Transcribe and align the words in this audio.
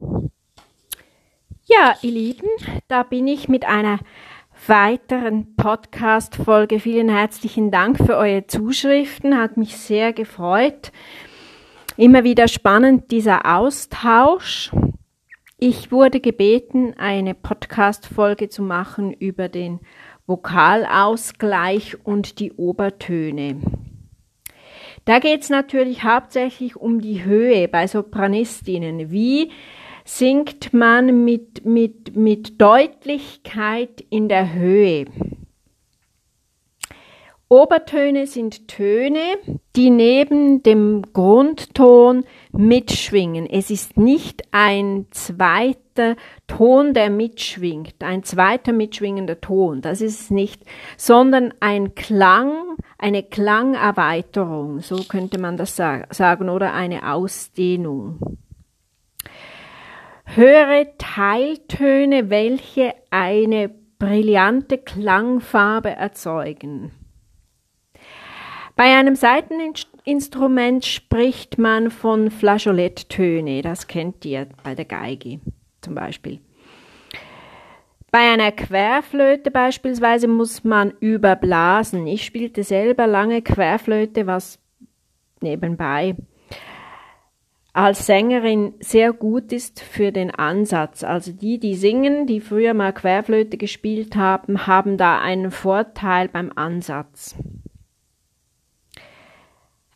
Ja, 0.00 1.94
ihr 2.02 2.10
Lieben, 2.10 2.48
da 2.88 3.02
bin 3.02 3.28
ich 3.28 3.48
mit 3.48 3.64
einer 3.64 3.98
weiteren 4.66 5.54
Podcast-Folge. 5.56 6.80
Vielen 6.80 7.08
herzlichen 7.08 7.70
Dank 7.70 7.98
für 7.98 8.16
eure 8.16 8.46
Zuschriften, 8.46 9.36
hat 9.36 9.56
mich 9.56 9.76
sehr 9.76 10.12
gefreut. 10.12 10.90
Immer 11.96 12.24
wieder 12.24 12.48
spannend 12.48 13.10
dieser 13.10 13.44
Austausch. 13.56 14.72
Ich 15.58 15.92
wurde 15.92 16.20
gebeten, 16.20 16.94
eine 16.96 17.34
Podcast-Folge 17.34 18.48
zu 18.48 18.62
machen 18.62 19.12
über 19.12 19.48
den 19.48 19.80
Vokalausgleich 20.26 22.04
und 22.04 22.38
die 22.38 22.52
Obertöne. 22.52 23.60
Da 25.04 25.18
geht 25.18 25.42
es 25.42 25.50
natürlich 25.50 26.04
hauptsächlich 26.04 26.76
um 26.76 27.00
die 27.00 27.24
Höhe 27.24 27.68
bei 27.68 27.86
Sopranistinnen. 27.86 29.10
Wie 29.10 29.50
singt 30.04 30.72
man 30.72 31.24
mit, 31.24 31.64
mit, 31.64 32.16
mit 32.16 32.60
Deutlichkeit 32.60 34.04
in 34.10 34.28
der 34.28 34.52
Höhe. 34.52 35.06
Obertöne 37.52 38.28
sind 38.28 38.68
Töne, 38.68 39.18
die 39.74 39.90
neben 39.90 40.62
dem 40.62 41.02
Grundton 41.12 42.22
mitschwingen. 42.52 43.44
Es 43.50 43.70
ist 43.70 43.96
nicht 43.96 44.44
ein 44.52 45.06
zweiter 45.10 46.14
Ton, 46.46 46.94
der 46.94 47.10
mitschwingt, 47.10 48.04
ein 48.04 48.22
zweiter 48.22 48.72
mitschwingender 48.72 49.40
Ton, 49.40 49.80
das 49.80 50.00
ist 50.00 50.20
es 50.20 50.30
nicht, 50.30 50.62
sondern 50.96 51.52
ein 51.58 51.96
Klang, 51.96 52.76
eine 52.98 53.24
Klangerweiterung, 53.24 54.78
so 54.78 55.02
könnte 55.02 55.40
man 55.40 55.56
das 55.56 55.74
sagen, 55.74 56.48
oder 56.48 56.72
eine 56.72 57.12
Ausdehnung 57.12 58.38
höhere 60.36 60.92
Teiltöne, 60.98 62.30
welche 62.30 62.94
eine 63.10 63.68
brillante 63.98 64.78
Klangfarbe 64.78 65.90
erzeugen. 65.90 66.92
Bei 68.76 68.96
einem 68.96 69.14
Saiteninstrument 69.14 70.86
spricht 70.86 71.58
man 71.58 71.90
von 71.90 72.30
Flageoletttöne, 72.30 73.62
das 73.62 73.86
kennt 73.86 74.24
ihr 74.24 74.46
bei 74.64 74.74
der 74.74 74.86
Geige 74.86 75.40
zum 75.82 75.94
Beispiel. 75.94 76.40
Bei 78.10 78.32
einer 78.32 78.50
Querflöte 78.50 79.50
beispielsweise 79.50 80.26
muss 80.26 80.64
man 80.64 80.92
überblasen. 80.98 82.06
Ich 82.06 82.24
spielte 82.24 82.64
selber 82.64 83.06
lange 83.06 83.42
Querflöte, 83.42 84.26
was 84.26 84.58
nebenbei 85.40 86.16
als 87.72 88.06
Sängerin 88.06 88.74
sehr 88.80 89.12
gut 89.12 89.52
ist 89.52 89.80
für 89.80 90.10
den 90.10 90.30
Ansatz. 90.30 91.04
Also 91.04 91.32
die, 91.32 91.58
die 91.58 91.76
singen, 91.76 92.26
die 92.26 92.40
früher 92.40 92.74
mal 92.74 92.92
Querflöte 92.92 93.56
gespielt 93.56 94.16
haben, 94.16 94.66
haben 94.66 94.96
da 94.96 95.20
einen 95.20 95.50
Vorteil 95.50 96.28
beim 96.28 96.52
Ansatz. 96.54 97.36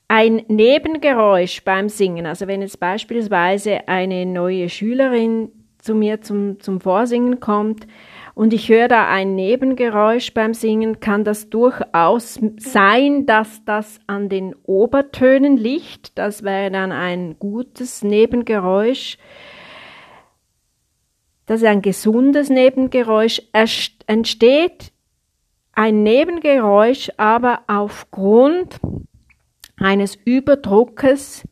Ein 0.07 0.43
Nebengeräusch 0.49 1.65
beim 1.65 1.89
Singen, 1.89 2.27
also 2.27 2.47
wenn 2.47 2.63
jetzt 2.63 2.79
beispielsweise 2.79 3.89
eine 3.89 4.27
neue 4.27 4.69
Schülerin 4.69 5.51
zu 5.79 5.95
mir 5.95 6.21
zum, 6.21 6.61
zum 6.61 6.81
Vorsingen 6.81 7.41
kommt, 7.41 7.87
und 8.35 8.53
ich 8.53 8.69
höre 8.69 8.89
da 8.89 9.09
ein 9.09 9.37
Nebengeräusch 9.37 10.35
beim 10.35 10.55
Singen, 10.55 10.99
kann 10.99 11.23
das 11.23 11.51
durchaus 11.51 12.41
sein, 12.59 13.27
dass 13.27 13.65
das 13.65 14.01
an 14.09 14.29
den 14.29 14.57
Obertönen 14.65 15.57
liegt. 15.57 16.19
Das 16.19 16.43
wäre 16.43 16.71
dann 16.73 16.91
ein 16.91 17.39
gutes 17.39 18.03
Nebengeräusch. 18.03 19.19
Das 21.47 21.61
ist 21.61 21.67
ein 21.67 21.83
gesundes 21.83 22.51
Nebengeräusch. 22.51 23.41
Entsteht 23.53 24.93
ein 25.73 26.03
Nebengeräusch 26.03 27.11
aber 27.17 27.63
aufgrund 27.69 28.81
eines 29.77 30.17
Überdruckes 30.25 31.47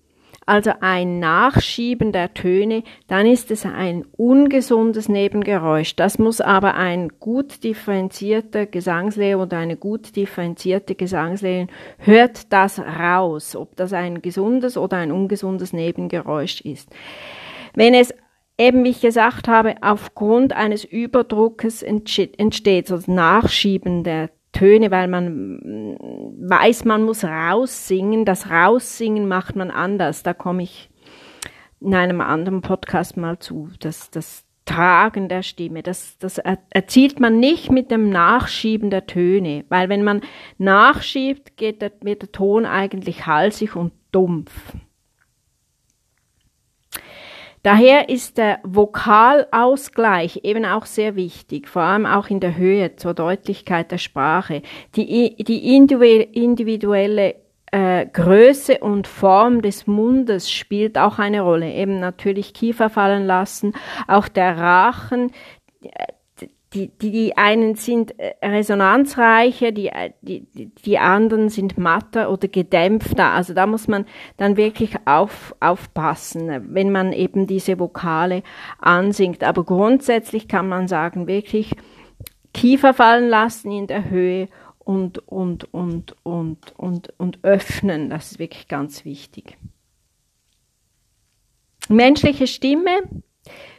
also 0.47 0.73
ein 0.81 1.21
Nachschieben 1.21 2.13
der 2.13 2.35
Töne, 2.35 2.83
dann 3.07 3.27
ist 3.27 3.51
es 3.51 3.65
ein 3.65 4.05
ungesundes 4.17 5.09
Nebengeräusch. 5.09 5.95
Das 5.97 6.19
muss 6.19 6.41
aber 6.41 6.75
ein 6.75 7.11
gut 7.21 7.63
differenzierter 7.65 8.67
Gesangslehrer 8.67 9.43
oder 9.43 9.59
eine 9.59 9.77
gut 9.77 10.17
differenzierte 10.17 10.95
Gesangslehrerin 10.95 11.69
hört 11.99 12.53
das 12.53 12.81
raus, 12.81 13.55
ob 13.55 13.77
das 13.77 13.93
ein 13.93 14.23
gesundes 14.23 14.77
oder 14.77 14.97
ein 14.97 15.13
ungesundes 15.13 15.73
Nebengeräusch 15.73 16.61
ist. 16.63 16.91
Wenn 17.75 17.95
es 17.95 18.13
eben, 18.59 18.85
wie 18.85 18.91
ich 18.91 19.01
gesagt 19.01 19.49
habe, 19.49 19.77
aufgrund 19.81 20.53
eines 20.53 20.85
Überdruckes 20.85 21.83
entsteht, 21.83 22.87
so 22.87 22.97
das 22.97 23.09
Nachschieben 23.09 24.05
der 24.05 24.31
Töne, 24.53 24.91
weil 24.91 25.09
man 25.09 25.57
mm, 25.57 26.49
weiß, 26.49 26.85
man 26.85 27.03
muss 27.03 27.25
raussingen. 27.25 28.25
Das 28.25 28.51
Raussingen 28.51 29.27
macht 29.27 29.57
man 29.57 29.71
anders. 29.71 30.23
Da 30.23 30.35
komme 30.35 30.63
ich 30.63 30.91
in 31.81 31.95
einem 31.95 32.21
anderen 32.21 32.61
Podcast 32.61 33.17
mal 33.17 33.39
zu. 33.39 33.71
Das, 33.81 34.11
das 34.11 34.45
Tragen 34.65 35.29
der 35.29 35.43
Stimme, 35.43 35.83
das, 35.83 36.17
das 36.19 36.39
erzielt 36.39 37.19
man 37.19 37.41
nicht 37.41 37.73
mit 37.73 37.91
dem 37.91 38.11
Nachschieben 38.11 38.91
der 38.91 39.07
Töne, 39.07 39.65
weil 39.69 39.89
wenn 39.89 40.05
man 40.05 40.21
nachschiebt, 40.57 41.57
geht 41.57 41.83
der, 41.83 41.91
wird 42.01 42.23
der 42.23 42.31
Ton 42.31 42.65
eigentlich 42.65 43.27
halsig 43.27 43.75
und 43.75 43.93
dumpf. 44.13 44.53
Daher 47.63 48.09
ist 48.09 48.39
der 48.39 48.59
Vokalausgleich 48.65 50.41
eben 50.43 50.65
auch 50.65 50.85
sehr 50.85 51.15
wichtig, 51.15 51.69
vor 51.69 51.83
allem 51.83 52.07
auch 52.07 52.29
in 52.29 52.41
der 52.41 52.57
Höhe 52.57 52.97
zur 52.97 53.15
Deutlichkeit 53.15 53.93
der 53.93 53.99
Sprache. 53.99 54.63
Die, 54.97 55.37
die 55.37 55.77
individuelle 55.77 57.37
äh, 57.71 58.07
Größe 58.07 58.79
und 58.79 59.07
Form 59.07 59.63
des 59.63 59.87
Mundes 59.87 60.51
spielt 60.51 60.99
auch 60.99 61.21
eine 61.21 61.43
Rolle. 61.43 61.73
Eben 61.73 62.01
natürlich 62.01 62.53
Kiefer 62.53 62.91
fallen 62.91 63.27
lassen, 63.27 63.75
auch 64.09 64.27
der 64.27 64.59
Rachen, 64.59 65.31
die, 66.75 66.89
die, 66.89 67.11
die 67.11 67.37
einen 67.37 67.75
sind 67.75 68.19
äh, 68.19 68.35
resonanzreicher, 68.43 69.73
die, 69.73 69.89
äh, 69.89 70.13
die, 70.23 70.47
die 70.85 70.99
anderen 70.99 71.49
sind 71.49 71.77
matter 71.79 72.31
oder 72.31 72.49
gedämpfter. 72.49 73.31
Also 73.33 73.55
da 73.55 73.67
muss 73.67 73.89
man 73.89 74.07
dann 74.37 74.57
wirklich 74.57 74.97
auf, 75.05 75.55
aufpassen, 75.61 76.75
wenn 76.75 76.91
man 76.91 77.13
eben 77.13 77.47
diese 77.47 77.79
Vokale 77.79 78.43
ansingt. 78.79 79.45
Aber 79.45 79.65
grundsätzlich 79.65 80.49
kann 80.49 80.69
man 80.69 80.89
sagen, 80.89 81.27
wirklich 81.27 81.73
Kiefer 82.55 82.95
fallen 82.95 83.29
lassen 83.29 83.71
in 83.71 83.87
der 83.87 84.11
Höhe 84.11 84.49
und, 84.79 85.27
und, 85.29 85.73
und, 85.73 86.17
und, 86.23 86.79
und, 86.79 87.13
und 87.19 87.39
öffnen. 87.43 88.11
Das 88.11 88.33
ist 88.33 88.39
wirklich 88.39 88.69
ganz 88.69 89.05
wichtig. 89.05 89.57
Menschliche 91.89 92.47
Stimme, 92.47 93.03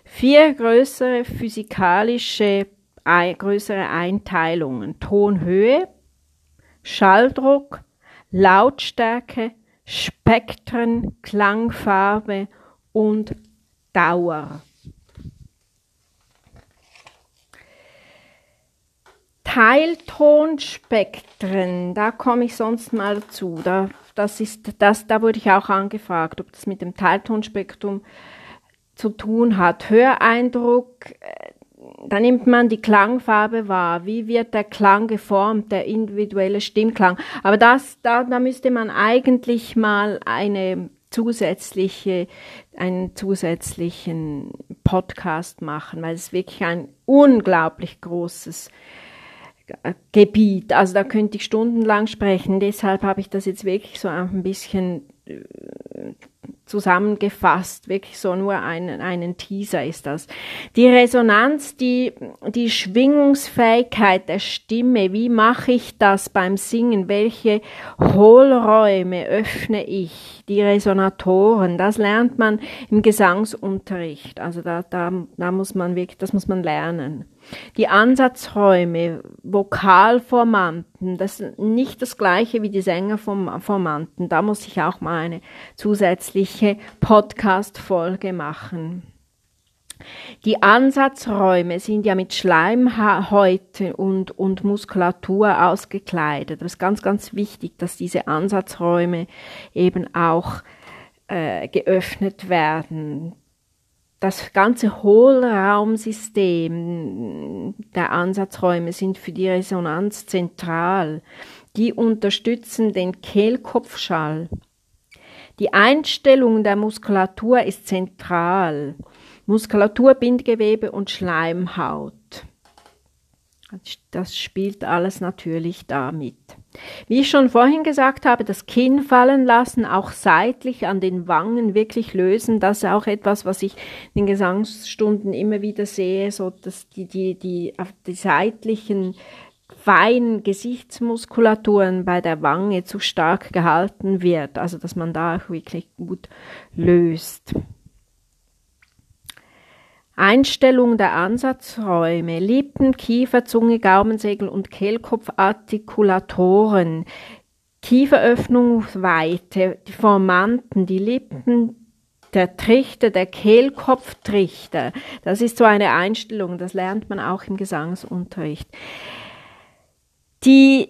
vier 0.04 0.54
größere 0.54 1.26
physikalische 1.26 2.68
größere 3.06 3.90
Einteilungen. 3.90 5.00
Tonhöhe, 5.00 5.88
Schalldruck, 6.84 7.82
Lautstärke, 8.32 9.52
Spektren, 9.86 11.22
Klangfarbe 11.22 12.48
und 12.92 13.36
Dauer. 13.94 14.62
Teiltonspektren, 19.44 21.94
da 21.94 22.12
komme 22.12 22.46
ich 22.46 22.56
sonst 22.56 22.92
mal 22.92 23.22
zu. 23.28 23.62
Da, 23.64 23.90
das 24.16 24.40
ist, 24.40 24.82
das, 24.82 25.06
da 25.06 25.22
wurde 25.22 25.38
ich 25.38 25.52
auch 25.52 25.70
angefragt, 25.70 26.42
ob 26.42 26.52
das 26.52 26.66
mit 26.66 26.82
dem 26.82 26.96
Teiltonspektrum 26.96 28.02
zu 28.96 29.10
tun 29.10 29.58
hat. 29.58 29.92
Höreindruck, 29.92 31.12
äh, 31.20 31.52
da 32.08 32.20
nimmt 32.20 32.48
man 32.48 32.70
die 32.70 32.82
Klangfarbe 32.82 33.68
wahr. 33.68 34.06
Wie 34.06 34.28
wird 34.28 34.54
der 34.54 34.64
Klang 34.64 35.08
geformt, 35.08 35.72
der 35.72 35.86
individuelle 35.86 36.62
Stimmklang? 36.62 37.18
Aber 37.44 37.58
das, 37.58 38.00
da, 38.02 38.24
da 38.24 38.40
müsste 38.40 38.72
man 38.72 38.90
eigentlich 38.90 39.76
mal 39.76 40.20
eine 40.26 40.90
zusätzliche, 41.10 42.28
einen 42.76 43.16
zusätzlichen 43.16 44.52
Podcast 44.84 45.62
machen, 45.62 46.02
weil 46.02 46.16
es 46.16 46.34
wirklich 46.34 46.64
ein 46.64 46.90
unglaublich 47.06 48.02
großes 48.02 48.70
Gebiet. 50.12 50.74
Also 50.74 50.94
da 50.94 51.04
könnte 51.04 51.38
ich 51.38 51.46
stundenlang 51.46 52.08
sprechen. 52.08 52.60
Deshalb 52.60 53.04
habe 53.04 53.22
ich 53.22 53.30
das 53.30 53.46
jetzt 53.46 53.64
wirklich 53.64 54.00
so 54.00 54.08
ein 54.08 54.44
bisschen 54.44 55.04
äh, 55.26 55.42
zusammengefasst, 56.66 57.90
wirklich 57.90 58.18
so 58.18 58.36
nur 58.36 58.54
einen, 58.56 59.02
einen 59.02 59.38
Teaser 59.38 59.86
ist 59.86 60.06
das. 60.06 60.28
Die 60.76 60.88
Resonanz, 60.88 61.76
die, 61.76 62.14
die 62.48 62.70
Schwingungsfähigkeit 62.70 64.30
der 64.30 64.40
Stimme, 64.40 65.12
wie 65.12 65.30
mache 65.30 65.74
ich 65.74 65.98
das 65.98 66.30
beim 66.30 66.58
Singen, 66.58 67.08
welche 67.10 67.62
Hohlräume 68.00 69.26
öffne 69.26 69.84
ich, 69.86 70.44
die 70.48 70.62
Resonatoren, 70.62 71.78
das 71.78 71.98
lernt 71.98 72.40
man 72.40 72.60
im 72.90 73.02
Gesangsunterricht, 73.02 74.40
also 74.40 74.62
da, 74.62 74.84
da, 74.84 75.12
da 75.38 75.52
muss 75.52 75.76
man 75.76 75.96
wirklich, 75.96 76.18
das 76.18 76.34
muss 76.34 76.48
man 76.48 76.64
lernen. 76.64 77.26
Die 77.78 77.88
Ansatzräume, 77.88 79.24
Vokalformanten, 79.44 81.18
das 81.18 81.40
ist 81.40 81.60
nicht 81.60 82.02
das 82.02 82.18
gleiche 82.18 82.62
wie 82.62 82.70
die 82.70 82.82
Sängerformanten. 82.82 84.30
Da 84.30 84.42
muss 84.42 84.66
ich 84.68 84.82
auch 84.82 85.02
mal 85.02 85.26
eine 85.26 85.42
zusätzliche 85.76 86.78
Podcast-Folge 87.00 88.34
machen. 88.34 89.04
Die 90.46 90.62
Ansatzräume 90.62 91.80
sind 91.80 92.06
ja 92.06 92.16
mit 92.16 92.34
Schleimhäute 92.34 93.96
und, 93.96 94.32
und 94.38 94.64
Muskulatur 94.64 95.66
ausgekleidet. 95.66 96.62
Das 96.62 96.74
ist 96.74 96.80
ganz, 96.80 97.02
ganz 97.02 97.34
wichtig, 97.34 97.78
dass 97.78 97.98
diese 97.98 98.28
Ansatzräume 98.28 99.28
eben 99.74 100.14
auch 100.14 100.62
äh, 101.28 101.68
geöffnet 101.70 102.50
werden 102.50 103.36
das 104.24 104.54
ganze 104.54 105.04
Hohlraumsystem 105.04 107.76
der 107.94 108.14
Ansatzräume 108.14 108.94
sind 108.94 109.18
für 109.18 109.34
die 109.34 109.50
Resonanz 109.50 110.28
zentral. 110.28 111.22
Die 111.76 111.92
unterstützen 111.92 112.94
den 112.94 113.20
Kehlkopfschall. 113.20 114.48
Die 115.60 115.74
Einstellung 115.74 116.64
der 116.64 116.78
Muskulatur 116.78 117.64
ist 117.64 117.86
zentral. 117.86 118.96
Muskulatur, 119.46 120.14
Bindgewebe 120.14 120.94
und 120.94 121.10
Schleimhaut. 121.10 122.14
Das 124.12 124.38
spielt 124.38 124.86
alles 124.86 125.20
natürlich 125.20 125.86
damit. 125.86 126.38
Wie 127.08 127.22
ich 127.22 127.30
schon 127.30 127.50
vorhin 127.50 127.84
gesagt 127.84 128.26
habe, 128.26 128.44
das 128.44 128.66
Kinn 128.66 129.02
fallen 129.02 129.46
lassen, 129.46 129.86
auch 129.86 130.12
seitlich 130.12 130.88
an 130.88 131.00
den 131.00 131.28
Wangen 131.28 131.74
wirklich 131.74 132.14
lösen, 132.14 132.60
das 132.60 132.80
ist 132.80 132.90
auch 132.90 133.08
etwas, 133.08 133.46
was 133.46 133.64
ich 133.64 133.74
in 134.14 134.22
den 134.22 134.28
Gesangsstunden 134.28 135.34
immer 135.34 135.62
wieder 135.62 135.86
sehe, 135.86 136.32
so 136.32 136.50
dass 136.50 136.90
die, 136.90 137.06
die, 137.06 137.36
die, 137.36 137.74
die 138.06 138.14
seitlichen 138.14 139.16
feinen 139.76 140.44
Gesichtsmuskulaturen 140.44 142.06
bei 142.06 142.22
der 142.22 142.42
Wange 142.42 142.84
zu 142.84 143.00
stark 143.00 143.52
gehalten 143.52 144.22
wird, 144.22 144.58
also 144.58 144.78
dass 144.78 144.96
man 144.96 145.14
da 145.14 145.38
auch 145.38 145.50
wirklich 145.50 145.90
gut 145.98 146.30
löst. 146.76 147.54
Einstellung 150.16 150.98
der 150.98 151.14
Ansatzräume, 151.14 152.40
Lippen, 152.40 152.96
Kiefer, 152.96 153.46
Zunge, 153.46 153.80
Gaumensegel 153.80 154.48
und 154.48 154.70
Kehlkopfartikulatoren, 154.70 157.06
Kieferöffnungsweite, 157.82 159.80
die 159.88 159.92
Formanten, 159.92 160.86
die 160.86 161.00
Lippen, 161.00 161.84
der 162.34 162.58
Trichter, 162.58 163.10
der 163.10 163.26
Kehlkopftrichter. 163.26 164.92
Das 165.24 165.42
ist 165.42 165.58
so 165.58 165.64
eine 165.64 165.92
Einstellung, 165.92 166.58
das 166.58 166.74
lernt 166.74 167.10
man 167.10 167.20
auch 167.20 167.44
im 167.44 167.58
Gesangsunterricht. 167.58 168.70
Die 170.44 170.90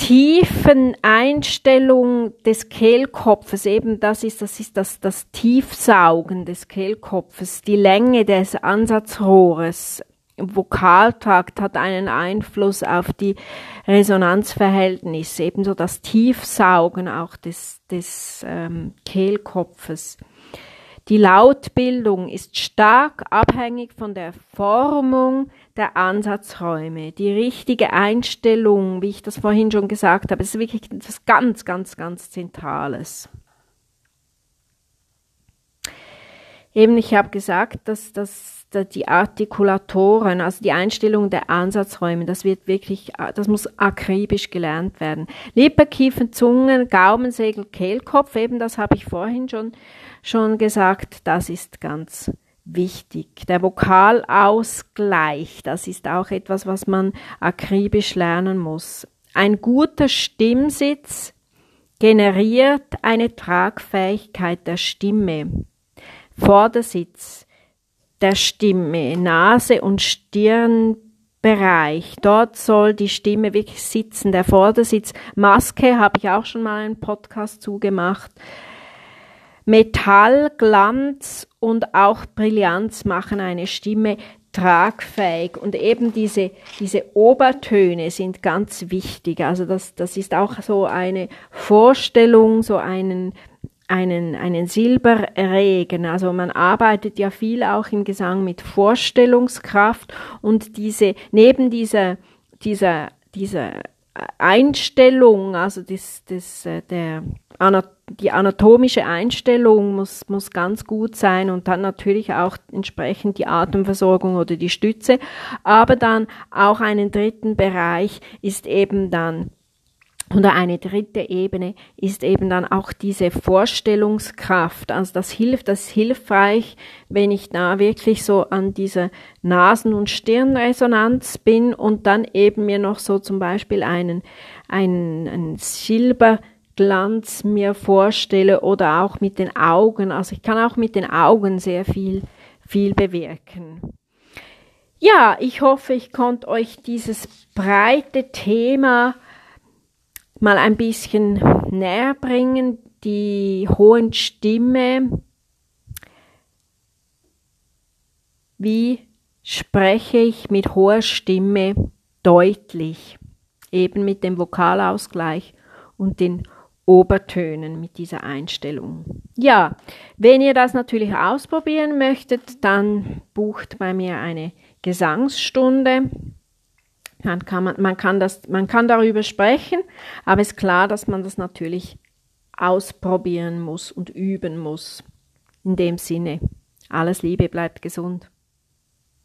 tiefen 0.00 0.96
Einstellung 1.02 2.32
des 2.44 2.70
Kehlkopfes, 2.70 3.66
eben 3.66 4.00
das 4.00 4.24
ist, 4.24 4.40
das 4.40 4.58
ist 4.58 4.76
das, 4.76 4.98
das 4.98 5.30
Tiefsaugen 5.30 6.46
des 6.46 6.68
Kehlkopfes, 6.68 7.60
die 7.60 7.76
Länge 7.76 8.24
des 8.24 8.56
Ansatzrohres, 8.56 10.02
Vokaltrakt 10.42 11.60
hat 11.60 11.76
einen 11.76 12.08
Einfluss 12.08 12.82
auf 12.82 13.12
die 13.12 13.36
Resonanzverhältnisse, 13.86 15.44
ebenso 15.44 15.74
das 15.74 16.00
Tiefsaugen 16.00 17.06
auch 17.06 17.36
des, 17.36 17.82
des 17.90 18.42
ähm, 18.48 18.94
Kehlkopfes. 19.04 20.16
Die 21.10 21.16
Lautbildung 21.16 22.28
ist 22.28 22.56
stark 22.56 23.24
abhängig 23.30 23.92
von 23.92 24.14
der 24.14 24.32
Formung 24.32 25.50
der 25.76 25.96
Ansatzräume, 25.96 27.10
die 27.10 27.32
richtige 27.32 27.92
Einstellung, 27.92 29.02
wie 29.02 29.08
ich 29.08 29.20
das 29.20 29.36
vorhin 29.36 29.72
schon 29.72 29.88
gesagt 29.88 30.30
habe, 30.30 30.40
ist 30.40 30.56
wirklich 30.56 30.84
etwas 30.84 31.24
ganz, 31.24 31.64
ganz, 31.64 31.96
ganz 31.96 32.30
Zentrales. 32.30 33.28
Eben, 36.74 36.96
ich 36.96 37.12
habe 37.12 37.30
gesagt, 37.30 37.88
dass, 37.88 38.12
dass 38.12 38.59
die 38.74 39.08
Artikulatoren, 39.08 40.40
also 40.40 40.62
die 40.62 40.72
Einstellung 40.72 41.30
der 41.30 41.50
Ansatzräume, 41.50 42.24
das 42.24 42.44
wird 42.44 42.66
wirklich, 42.66 43.12
das 43.34 43.48
muss 43.48 43.78
akribisch 43.78 44.50
gelernt 44.50 45.00
werden. 45.00 45.26
Lippe, 45.54 45.86
Kiefen, 45.86 46.32
Zungen, 46.32 46.88
Gaumensegel, 46.88 47.64
Kehlkopf, 47.64 48.36
eben 48.36 48.58
das 48.58 48.78
habe 48.78 48.96
ich 48.96 49.04
vorhin 49.04 49.48
schon, 49.48 49.72
schon 50.22 50.58
gesagt, 50.58 51.26
das 51.26 51.50
ist 51.50 51.80
ganz 51.80 52.30
wichtig. 52.64 53.46
Der 53.48 53.62
Vokalausgleich, 53.62 55.62
das 55.64 55.88
ist 55.88 56.06
auch 56.06 56.30
etwas, 56.30 56.66
was 56.66 56.86
man 56.86 57.12
akribisch 57.40 58.14
lernen 58.14 58.58
muss. 58.58 59.06
Ein 59.34 59.60
guter 59.60 60.08
Stimmsitz 60.08 61.34
generiert 61.98 62.94
eine 63.02 63.34
Tragfähigkeit 63.34 64.66
der 64.66 64.76
Stimme. 64.76 65.64
Vordersitz 66.38 67.46
der 68.20 68.34
Stimme, 68.34 69.16
Nase 69.16 69.80
und 69.80 70.02
Stirnbereich. 70.02 72.16
Dort 72.20 72.56
soll 72.56 72.92
die 72.94 73.08
Stimme 73.08 73.54
wirklich 73.54 73.82
sitzen. 73.82 74.32
Der 74.32 74.44
Vordersitz, 74.44 75.12
Maske, 75.34 75.98
habe 75.98 76.18
ich 76.18 76.28
auch 76.28 76.44
schon 76.44 76.62
mal 76.62 76.84
einen 76.84 77.00
Podcast 77.00 77.62
zugemacht. 77.62 78.30
Metall, 79.64 80.52
Glanz 80.56 81.46
und 81.60 81.94
auch 81.94 82.26
Brillanz 82.26 83.04
machen 83.04 83.40
eine 83.40 83.66
Stimme 83.66 84.16
tragfähig 84.52 85.56
und 85.56 85.76
eben 85.76 86.12
diese, 86.12 86.50
diese 86.80 87.04
Obertöne 87.14 88.10
sind 88.10 88.42
ganz 88.42 88.86
wichtig. 88.88 89.42
Also 89.42 89.64
das, 89.64 89.94
das 89.94 90.16
ist 90.16 90.34
auch 90.34 90.60
so 90.60 90.86
eine 90.86 91.28
Vorstellung, 91.50 92.62
so 92.62 92.76
einen, 92.76 93.32
einen, 93.90 94.36
einen 94.36 94.66
Silberregen. 94.66 96.06
Also 96.06 96.32
man 96.32 96.50
arbeitet 96.50 97.18
ja 97.18 97.30
viel 97.30 97.62
auch 97.64 97.88
im 97.88 98.04
Gesang 98.04 98.44
mit 98.44 98.60
Vorstellungskraft 98.60 100.14
und 100.40 100.76
diese, 100.76 101.14
neben 101.32 101.70
dieser, 101.70 102.16
dieser, 102.62 103.08
dieser 103.34 103.82
Einstellung, 104.38 105.56
also 105.56 105.82
das, 105.82 106.24
das, 106.26 106.66
äh, 106.66 106.82
der, 106.88 107.22
die 108.08 108.30
anatomische 108.30 109.04
Einstellung 109.04 109.94
muss, 109.94 110.28
muss 110.28 110.50
ganz 110.50 110.84
gut 110.84 111.16
sein 111.16 111.50
und 111.50 111.68
dann 111.68 111.80
natürlich 111.80 112.32
auch 112.32 112.56
entsprechend 112.72 113.38
die 113.38 113.46
Atemversorgung 113.46 114.36
oder 114.36 114.56
die 114.56 114.70
Stütze. 114.70 115.18
Aber 115.62 115.96
dann 115.96 116.26
auch 116.50 116.80
einen 116.80 117.10
dritten 117.10 117.56
Bereich 117.56 118.20
ist 118.40 118.66
eben 118.66 119.10
dann 119.10 119.50
oder 120.34 120.52
eine 120.52 120.78
dritte 120.78 121.28
Ebene 121.28 121.74
ist 121.96 122.22
eben 122.22 122.48
dann 122.48 122.64
auch 122.64 122.92
diese 122.92 123.32
Vorstellungskraft. 123.32 124.92
Also 124.92 125.12
das 125.12 125.30
hilft, 125.30 125.66
das 125.66 125.86
ist 125.86 125.90
hilfreich, 125.90 126.76
wenn 127.08 127.32
ich 127.32 127.50
da 127.50 127.80
wirklich 127.80 128.24
so 128.24 128.44
an 128.44 128.72
dieser 128.72 129.10
Nasen- 129.42 129.92
und 129.92 130.08
Stirnresonanz 130.08 131.38
bin 131.38 131.74
und 131.74 132.06
dann 132.06 132.26
eben 132.32 132.64
mir 132.64 132.78
noch 132.78 133.00
so 133.00 133.18
zum 133.18 133.40
Beispiel 133.40 133.82
einen, 133.82 134.22
einen, 134.68 135.26
einen 135.26 135.56
Silberglanz 135.56 137.42
mir 137.42 137.74
vorstelle 137.74 138.60
oder 138.60 139.02
auch 139.02 139.20
mit 139.20 139.40
den 139.40 139.56
Augen. 139.56 140.12
Also 140.12 140.34
ich 140.34 140.42
kann 140.42 140.58
auch 140.58 140.76
mit 140.76 140.94
den 140.94 141.10
Augen 141.10 141.58
sehr 141.58 141.84
viel, 141.84 142.22
viel 142.68 142.94
bewirken. 142.94 143.80
Ja, 145.00 145.38
ich 145.40 145.60
hoffe, 145.60 145.94
ich 145.94 146.12
konnte 146.12 146.46
euch 146.46 146.82
dieses 146.82 147.26
breite 147.54 148.30
Thema 148.30 149.16
mal 150.40 150.58
ein 150.58 150.76
bisschen 150.76 151.34
näher 151.70 152.14
bringen, 152.14 152.78
die 153.04 153.68
hohen 153.68 154.12
Stimme. 154.12 155.22
Wie 158.58 159.00
spreche 159.42 160.18
ich 160.18 160.50
mit 160.50 160.74
hoher 160.74 161.02
Stimme 161.02 161.90
deutlich? 162.22 163.18
Eben 163.72 164.04
mit 164.04 164.24
dem 164.24 164.38
Vokalausgleich 164.38 165.54
und 165.96 166.20
den 166.20 166.42
Obertönen 166.90 167.80
mit 167.80 167.98
dieser 167.98 168.24
Einstellung. 168.24 169.22
Ja, 169.36 169.76
wenn 170.16 170.40
ihr 170.40 170.54
das 170.54 170.74
natürlich 170.74 171.14
ausprobieren 171.14 171.98
möchtet, 171.98 172.64
dann 172.64 173.22
bucht 173.32 173.78
bei 173.78 173.94
mir 173.94 174.16
eine 174.16 174.52
Gesangsstunde. 174.82 176.10
Dann 177.22 177.44
kann 177.44 177.64
man, 177.64 177.80
man, 177.80 177.96
kann 177.96 178.20
das, 178.20 178.48
man 178.48 178.66
kann 178.66 178.88
darüber 178.88 179.22
sprechen, 179.22 179.80
aber 180.24 180.40
es 180.40 180.48
ist 180.48 180.56
klar, 180.56 180.88
dass 180.88 181.06
man 181.06 181.22
das 181.22 181.38
natürlich 181.38 181.98
ausprobieren 182.56 183.60
muss 183.60 183.92
und 183.92 184.10
üben 184.10 184.58
muss. 184.58 185.02
In 185.64 185.76
dem 185.76 185.98
Sinne, 185.98 186.40
alles 186.88 187.22
Liebe, 187.22 187.48
bleibt 187.48 187.82
gesund. 187.82 188.29